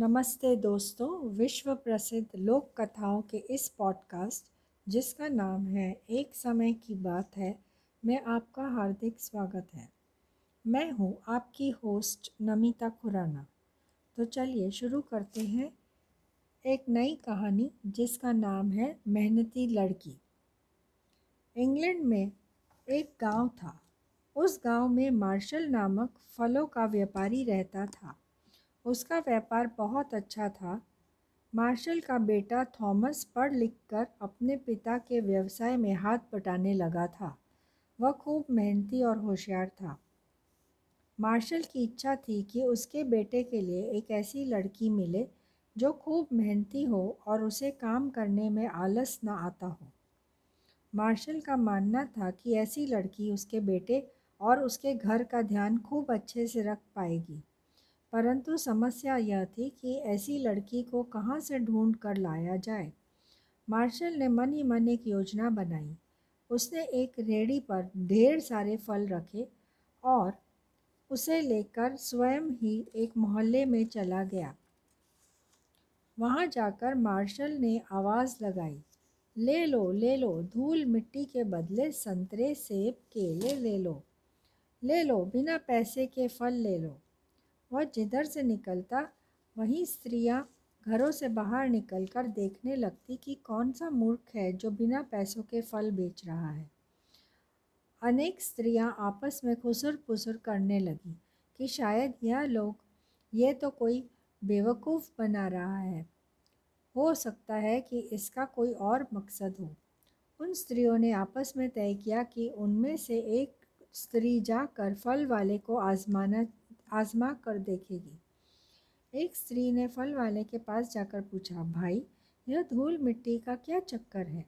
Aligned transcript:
नमस्ते 0.00 0.56
दोस्तों, 0.56 1.28
विश्व 1.28 1.74
प्रसिद्ध 1.74 2.28
लोक 2.36 2.80
कथाओं 2.80 3.22
के 3.22 3.36
इस 3.36 3.68
पॉडकास्ट 3.68 4.44
जिसका 4.88 5.28
नाम 5.28 5.66
है 5.66 6.00
एक 6.10 6.34
समय 6.34 6.72
की 6.72 6.94
बात 6.94 7.36
है, 7.36 7.58
मैं 8.04 8.24
आपका 8.24 8.68
हार्दिक 8.68 9.20
स्वागत 9.20 9.66
है। 9.74 9.88
मैं 10.66 10.90
हूँ 10.90 11.18
आपकी 11.28 11.70
होस्ट 11.70 12.32
नमिता 12.42 12.88
खुराना। 12.88 13.46
तो 14.16 14.24
चलिए 14.24 14.70
शुरू 14.70 15.00
करते 15.00 15.40
हैं 15.40 15.78
एक 16.66 16.84
नई 16.88 17.14
कहानी, 17.14 17.70
जिसका 17.86 18.32
नाम 18.32 18.70
है 18.70 19.00
मेहनती 19.08 19.66
लड़की। 19.66 20.20
इंग्लैंड 21.56 22.04
में 22.04 22.32
एक 22.88 23.14
गाँव 23.20 23.48
था। 23.48 23.80
उस 24.36 24.60
गाँव 24.64 24.88
में 24.88 25.10
मार्शल 25.10 25.68
नामक 25.68 26.10
फलों 26.26 26.66
का 26.66 26.86
व्यापारी 26.86 27.44
रहता 27.44 27.86
था। 27.86 28.16
उसका 28.88 29.18
व्यापार 29.18 29.70
बहुत 29.78 30.14
अच्छा 30.14 30.48
था। 30.48 30.80
मार्शल 31.54 32.00
का 32.00 32.18
बेटा 32.18 32.64
थॉमस 32.64 33.24
पढ़ 33.24 33.54
लिख 33.54 33.72
कर 33.90 34.06
अपने 34.22 34.56
पिता 34.56 34.98
के 34.98 35.20
व्यवसाय 35.20 35.76
में 35.76 35.94
हाथ 35.94 36.18
बटाने 36.32 36.74
लगा 36.74 37.06
था। 37.06 37.36
वह 38.00 38.12
खूब 38.12 38.44
मेहनती 38.50 39.02
और 39.02 39.18
होशियार 39.18 39.68
था। 39.68 39.98
मार्शल 41.20 41.62
की 41.62 41.84
इच्छा 41.84 42.16
थी 42.16 42.42
कि 42.42 42.64
उसके 42.64 43.04
बेटे 43.04 43.42
के 43.42 43.60
लिए 43.60 43.82
एक 43.90 44.10
ऐसी 44.10 44.44
लड़की 44.44 44.90
मिले 44.90 45.26
जो 45.76 45.92
खूब 45.92 46.26
मेहनती 46.32 46.82
हो 46.84 47.18
और 47.26 47.42
उसे 47.42 47.70
काम 47.70 48.10
करने 48.10 48.50
में 48.50 48.66
आलस 48.66 49.20
न 49.24 49.28
आता 49.28 49.66
हो। 49.66 49.92
मार्शल 50.94 51.40
का 51.40 51.56
मानना 51.56 52.04
था 52.04 52.30
कि 52.30 52.54
ऐसी 52.54 52.86
लड़की 52.86 53.32
उसके 53.32 53.60
बेटे 53.60 54.06
और 54.40 54.62
उसके 54.62 54.94
घर 54.94 55.22
का 55.22 55.42
ध्यान 55.42 55.78
खूब 55.78 56.12
अच्छे 56.12 56.46
से 56.46 56.62
रख 56.62 56.78
पाएगी। 56.94 57.42
परंतु 58.12 58.56
समस्या 58.56 59.16
यह 59.16 59.44
थी 59.44 59.68
कि 59.70 59.94
ऐसी 59.96 60.38
लड़की 60.38 60.82
को 60.82 61.02
कहाँ 61.02 61.40
से 61.40 61.58
ढूंढ 61.58 61.96
कर 61.96 62.16
लाया 62.16 62.56
जाए। 62.56 62.92
मार्शल 63.68 64.14
ने 64.14 64.28
मन 64.28 64.52
ही 64.52 64.62
मन 64.62 64.88
एक 64.88 65.06
योजना 65.06 65.50
बनाई। 65.50 65.96
उसने 66.50 66.84
एक 66.84 67.12
रेडी 67.18 67.60
पर 67.60 67.90
ढेर 67.96 68.40
सारे 68.40 68.76
फल 68.76 69.06
रखे 69.06 69.48
और 70.04 70.32
उसे 71.10 71.40
लेकर 71.40 71.96
स्वयं 71.96 72.40
ही 72.40 72.86
एक 72.94 73.16
मोहल्ले 73.16 73.64
में 73.64 73.86
चला 73.86 74.24
गया। 74.24 74.54
वहाँ 76.18 76.46
जाकर 76.46 76.94
मार्शल 76.94 77.52
ने 77.52 77.80
आवाज़ 77.92 78.36
लगाई, 78.44 78.82
ले 79.36 79.66
लो 79.66 79.90
ले 79.92 80.16
लो, 80.16 80.42
धूल 80.42 80.84
मिट्टी 80.84 81.24
के 81.24 81.44
बदले 81.44 81.90
संतरे 81.92 82.54
सेब, 82.54 82.94
केले 82.94 83.54
ले 83.54 83.78
लो। 83.78 84.02
ले 84.84 85.02
लो, 85.02 85.24
बिना 85.24 85.58
पैसे 85.58 86.06
के 86.06 86.28
फल 86.28 86.52
ले 86.52 86.78
लो। 86.78 87.00
वह 87.72 87.84
जिधर 87.84 88.24
से 88.24 88.42
निकलता, 88.42 89.08
वहीं 89.58 89.84
स्त्रियाँ 89.84 90.54
घरों 90.86 91.10
से 91.10 91.28
बाहर 91.28 91.68
निकलकर 91.68 92.26
देखने 92.26 92.76
लगती 92.76 93.16
कि 93.16 93.34
कौन 93.34 93.72
सा 93.72 93.90
मूर्ख 93.90 94.34
है 94.34 94.52
जो 94.52 94.70
बिना 94.70 95.02
पैसों 95.02 95.42
के 95.42 95.60
फल 95.60 95.90
बेच 95.90 96.26
रहा 96.26 96.50
है। 96.50 96.70
अनेक 98.02 98.42
स्त्रियाँ 98.42 98.96
आपस 98.98 99.40
में 99.44 99.60
खुसर 99.60 99.96
पुसर 99.96 100.36
करने 100.36 100.78
लगी 100.78 101.20
कि 101.58 101.68
शायद 101.68 102.14
यह 102.24 102.42
लोग, 102.42 102.76
ये 103.34 103.52
तो 103.52 103.70
कोई 103.70 104.10
बेवकूफ़ 104.44 105.10
बना 105.18 105.48
रहा 105.48 105.78
है। 105.78 106.06
हो 106.96 107.14
सकता 107.14 107.54
है 107.54 107.80
कि 107.80 107.98
इसका 107.98 108.44
कोई 108.44 108.72
और 108.72 109.06
मकसद 109.14 109.54
हो। 109.60 109.76
उन 110.40 110.54
स्त्रियों 110.54 110.98
ने 110.98 111.12
आपस 111.12 111.52
में 111.56 111.70
तय 111.70 111.94
किया 111.94 112.22
कि 112.22 112.48
उनमें 112.48 112.96
से 112.96 113.18
एक 113.18 113.52
स्त्री 113.92 114.40
जाकर 114.40 114.94
फल 114.94 115.26
वाले 115.26 115.58
को 115.58 115.76
आजमाना 115.76 116.46
आजमा 116.92 117.32
कर 117.32 117.58
देखेगी। 117.58 118.18
एक 119.12 119.36
स्त्री 119.36 119.70
ने 119.72 119.86
फल 119.86 120.14
वाले 120.14 120.44
के 120.44 120.58
पास 120.58 120.92
जाकर 120.92 121.20
पूछा, 121.20 121.62
भाई, 121.62 122.02
यह 122.46 122.62
धूल 122.62 122.98
मिट्टी 122.98 123.38
का 123.38 123.54
क्या 123.56 123.78
चक्कर 123.80 124.26
है? 124.26 124.44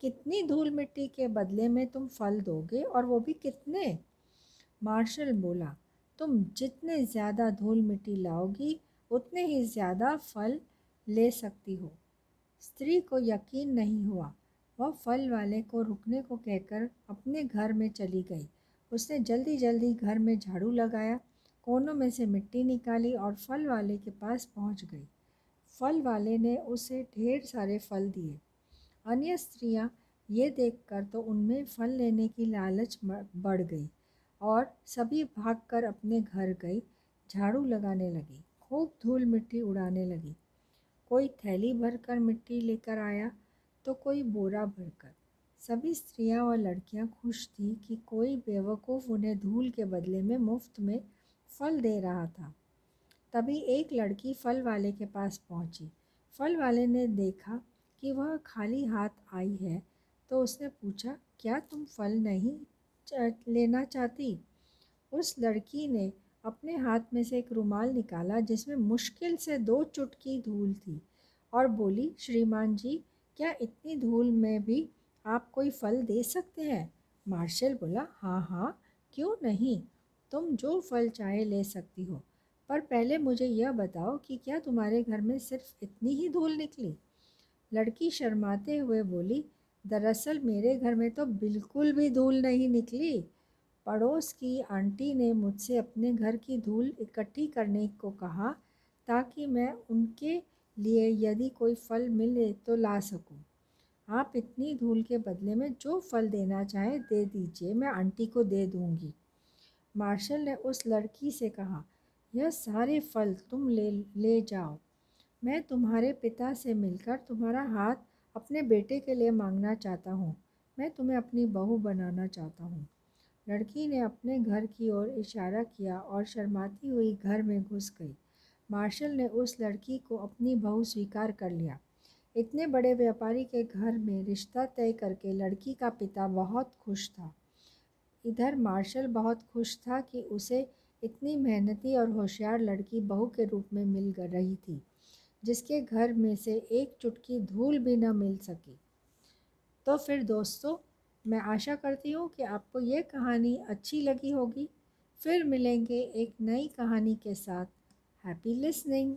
कितनी 0.00 0.42
धूल 0.42 0.70
मिट्टी 0.70 1.06
के 1.08 1.28
बदले 1.28 1.68
में 1.68 1.86
तुम 1.86 2.06
फल 2.08 2.40
दोगे 2.40 2.82
और 2.82 3.04
वो 3.04 3.20
भी 3.20 3.32
कितने? 3.32 3.98
मार्शल 4.82 5.32
बोला, 5.32 5.76
तुम 6.18 6.42
जितने 6.56 7.04
ज़्यादा 7.04 7.50
धूल 7.50 7.80
मिट्टी 7.82 8.16
लाओगी, 8.16 8.80
उतने 9.10 9.44
ही 9.44 9.64
ज़्यादा 9.64 10.16
फल 10.16 10.60
ले 11.06 11.30
सकती 11.30 11.76
हो। 11.76 11.92
स्त्री 12.62 13.00
को 13.00 13.18
यकीन 13.18 13.72
नहीं 13.72 14.04
हुआ। 14.04 14.32
वह 14.78 14.90
फल 14.90 15.30
वाले 15.30 15.62
को 15.62 15.82
रुकने 15.82 16.22
को 16.22 16.36
कहकर 16.36 16.88
अपने 17.10 17.44
घर 17.44 17.72
में 17.72 17.88
चली 17.90 18.22
गई। 18.22 18.48
उसने 18.92 19.18
जल्दी 19.18 19.56
जल्दी 19.56 19.92
घर 19.94 20.18
में 20.18 20.38
झाड़ू 20.38 20.70
लगाया 20.70 21.20
कोनों 21.66 21.94
में 21.94 22.08
से 22.10 22.26
मिट्टी 22.26 22.62
निकाली 22.64 23.12
और 23.14 23.34
फल 23.34 23.66
वाले 23.66 23.96
के 23.98 24.10
पास 24.10 24.44
पहुँच 24.46 24.84
गई। 24.84 25.06
फल 25.80 26.00
वाले 26.02 26.36
ने 26.38 26.56
उसे 26.56 27.02
ढेर 27.16 27.40
सारे 27.44 27.78
फल 27.78 28.08
दिए। 28.10 28.38
अन्य 29.06 29.36
स्त्रियाँ 29.36 29.90
ये 30.28 30.48
देखकर 30.50 31.04
तो 31.04 31.20
उनमें 31.22 31.64
फल 31.64 31.90
लेने 31.90 32.28
की 32.28 32.44
लालच 32.44 32.98
बढ़ 33.04 33.62
गई 33.62 33.88
और 34.40 34.66
सभी 34.86 35.24
भागकर 35.26 35.84
अपने 35.84 36.20
घर 36.20 36.52
गई, 36.62 36.82
झाड़ू 37.30 37.64
लगाने 37.64 38.10
लगी, 38.10 38.42
खूब 38.62 38.92
धूल 39.02 39.24
मिट्टी 39.24 39.60
उड़ाने 39.60 40.04
लगी। 40.06 40.34
कोई 41.10 41.28
थैली 41.36 41.72
भरकर 41.74 42.18
मिट्टी 42.18 42.60
लेकर 42.60 42.98
आया 42.98 43.30
तो 43.86 43.94
कोई 43.94 44.22
बोरा 44.22 44.64
भरकर। 44.66 45.14
सभी 45.62 45.94
स्त्रियाँ 45.94 46.44
और 46.44 46.56
लड़कियाँ 46.58 47.06
खुश 47.22 47.46
थीं 47.48 47.74
कि 47.78 47.96
कोई 48.06 48.36
बेवकूफ़ 48.36 49.10
उन्हें 49.10 49.38
धूल 49.38 49.70
के 49.70 49.84
बदले 49.84 50.22
में 50.22 50.36
मुफ़्त 50.38 50.80
में 50.80 51.00
फल 51.50 51.80
दे 51.80 51.98
रहा 52.00 52.26
था। 52.28 52.52
तभी 53.34 53.58
एक 53.70 53.92
लड़की 53.92 54.34
फल 54.34 54.62
वाले 54.62 54.92
के 54.92 55.06
पास 55.06 55.38
पहुँची। 55.50 55.90
फल 56.34 56.56
वाले 56.56 56.86
ने 56.86 57.06
देखा 57.08 57.60
कि 58.02 58.12
वह 58.12 58.36
खाली 58.46 58.84
हाथ 58.84 59.34
आई 59.34 59.56
है 59.56 59.82
तो 60.30 60.42
उसने 60.42 60.68
पूछा, 60.68 61.16
क्या 61.40 61.58
तुम 61.60 61.84
फल 61.86 62.18
नहीं 62.20 62.58
लेना 63.48 63.82
चाहती? 63.84 64.38
उस 65.12 65.34
लड़की 65.38 65.86
ने 65.88 66.12
अपने 66.44 66.76
हाथ 66.76 67.00
में 67.14 67.22
से 67.24 67.38
एक 67.38 67.52
रुमाल 67.52 67.90
निकाला, 67.90 68.40
जिसमें 68.40 68.74
मुश्किल 68.76 69.36
से 69.36 69.58
दो 69.58 69.82
चुटकी 69.84 70.40
धूल 70.42 70.72
थी 70.76 71.00
और 71.52 71.68
बोली, 71.68 72.14
श्रीमान 72.18 72.76
जी, 72.76 73.02
क्या 73.38 73.54
इतनी 73.60 73.96
धूल 73.96 74.30
में 74.32 74.62
भी 74.64 74.88
आप 75.24 75.50
कोई 75.50 75.70
फल 75.70 76.02
दे 76.02 76.22
सकते 76.22 76.62
हैं? 76.62 76.92
मार्शल 77.26 77.74
बोला 77.74 78.06
हाँ 78.12 78.40
हाँ 78.50 78.78
क्यों 79.14 79.34
नहीं? 79.42 79.80
तुम 80.30 80.56
जो 80.56 80.80
फल 80.80 81.08
चाहे 81.08 81.44
ले 81.44 81.64
सकती 81.64 82.04
हो। 82.04 82.22
पर 82.68 82.80
पहले 82.80 83.18
मुझे 83.18 83.46
यह 83.46 83.72
बताओ 83.72 84.18
कि 84.18 84.36
क्या 84.36 84.58
तुम्हारे 84.58 85.02
घर 85.02 85.20
में 85.20 85.38
सिर्फ़ 85.38 85.74
इतनी 85.82 86.14
ही 86.14 86.28
धूल 86.28 86.52
निकली? 86.52 86.96
लड़की 87.72 88.10
शर्माते 88.10 88.78
हुए 88.78 89.02
बोली, 89.02 89.44
दरअसल 89.86 90.38
मेरे 90.38 90.76
घर 90.76 90.94
में 90.94 91.10
तो 91.10 91.26
बिल्कुल 91.26 91.92
भी 91.92 92.10
धूल 92.10 92.40
नहीं 92.40 92.68
निकली। 92.68 93.24
पड़ोस 93.86 94.32
की 94.32 94.60
आंटी 94.60 95.14
ने 95.14 95.32
मुझसे 95.32 95.76
अपने 95.76 96.12
घर 96.12 96.36
की 96.36 96.58
धूल 96.58 96.92
इकट्ठी 97.00 97.46
करने 97.46 97.88
को 97.88 98.10
कहा 98.10 98.52
ताकि 99.08 99.46
मैं 99.46 99.72
उनके 99.90 100.42
लिए 100.78 101.08
यदि 101.28 101.48
कोई 101.48 101.74
फल 101.74 102.08
मिले 102.08 102.52
तो 102.52 102.76
ला 102.76 103.00
सकूँ। 103.00 103.44
आप 104.08 104.32
इतनी 104.36 104.74
धूल 104.74 105.02
के 105.02 105.18
बदले 105.18 105.54
में 105.54 105.74
जो 105.80 106.00
फल 106.00 106.28
देना 106.28 106.64
चाहें 106.64 107.00
दे 107.00 107.24
दीजिए, 107.24 107.74
मैं 107.74 107.88
आंटी 107.88 108.26
को 108.26 108.44
दे 108.44 108.66
दूँगी। 108.66 109.12
मार्शल 109.96 110.40
ने 110.40 110.54
उस 110.54 110.82
लड़की 110.86 111.30
से 111.30 111.48
कहा, 111.48 111.84
यह 112.34 112.50
सारे 112.50 112.98
फल 113.00 113.34
तुम 113.50 113.68
ले 113.68 113.90
ले 114.16 114.40
जाओ। 114.40 114.76
मैं 115.42 115.62
तुम्हारे 115.62 116.12
पिता 116.12 116.52
से 116.54 116.74
मिलकर 116.74 117.16
तुम्हारा 117.18 117.62
हाथ 117.68 117.96
अपने 118.36 118.62
बेटे 118.62 118.98
के 119.00 119.14
लिए 119.14 119.30
मांगना 119.30 119.74
चाहता 119.74 120.10
हूँ। 120.10 120.34
मैं 120.78 120.90
तुम्हें 120.90 121.16
अपनी 121.16 121.46
बहू 121.46 121.78
बनाना 121.78 122.26
चाहता 122.26 122.64
हूँ। 122.64 122.86
लड़की 123.46 123.86
ने 123.88 124.00
अपने 124.00 124.38
घर 124.38 124.66
की 124.66 124.90
ओर 124.90 125.08
इशारा 125.10 125.62
किया 125.62 125.98
और 125.98 126.24
शर्माती 126.24 126.88
हुई 126.88 127.12
घर 127.14 127.42
में 127.42 127.62
घुस 127.62 127.92
गई। 128.00 128.14
मार्शल 128.70 129.10
ने 129.10 129.26
उस 129.28 129.56
लड़की 129.60 129.98
को 129.98 130.16
अपनी 130.16 130.54
बहू 130.56 130.84
स्वीकार 130.84 131.32
कर 131.32 131.50
लिया। 131.50 131.78
इतने 132.36 132.66
बड़े 132.66 132.92
व्यापारी 132.94 133.44
के 133.44 133.62
घर 133.62 133.98
में 133.98 134.24
रिश्ता 134.24 134.64
तय 134.66 134.92
करके 134.92 135.32
लड़की 135.32 135.74
का 135.74 135.90
पिता 135.90 136.26
बहुत 136.28 136.72
खुश 136.80 137.08
था। 137.10 137.32
इधर 138.26 138.54
मार्शल 138.54 139.06
बहुत 139.06 139.42
खुश 139.42 139.76
था 139.78 140.00
कि 140.00 140.22
उसे 140.22 140.66
इतनी 141.02 141.36
मेहनती 141.36 141.96
और 141.96 142.10
होशियार 142.10 142.60
लड़की 142.60 143.00
बहू 143.00 143.26
के 143.26 143.44
रूप 143.44 143.68
में 143.72 143.84
मिल 143.84 144.14
रही 144.18 144.54
थी, 144.56 144.82
जिसके 145.44 145.80
घर 145.80 146.12
में 146.12 146.36
से 146.36 146.54
एक 146.72 146.96
चुटकी 147.00 147.40
धूल 147.40 147.78
भी 147.78 147.96
न 147.96 148.16
मिल 148.16 148.36
सकी। 148.36 148.78
तो 149.86 149.96
फिर 149.96 150.22
दोस्तों, 150.22 150.76
मैं 151.24 151.40
आशा 151.40 151.74
करती 151.74 152.10
हूँ 152.10 152.28
कि 152.28 152.42
आपको 152.42 152.80
ये 152.80 153.02
कहानी 153.02 153.56
अच्छी 153.68 154.00
लगी 154.00 154.30
होगी। 154.30 154.68
फिर 155.20 155.44
मिलेंगे 155.44 156.00
एक 156.16 156.34
नई 156.40 156.68
कहानी 156.68 157.14
के 157.14 157.34
साथ। 157.34 157.66
Happy 158.24 158.54
listening! 158.54 159.16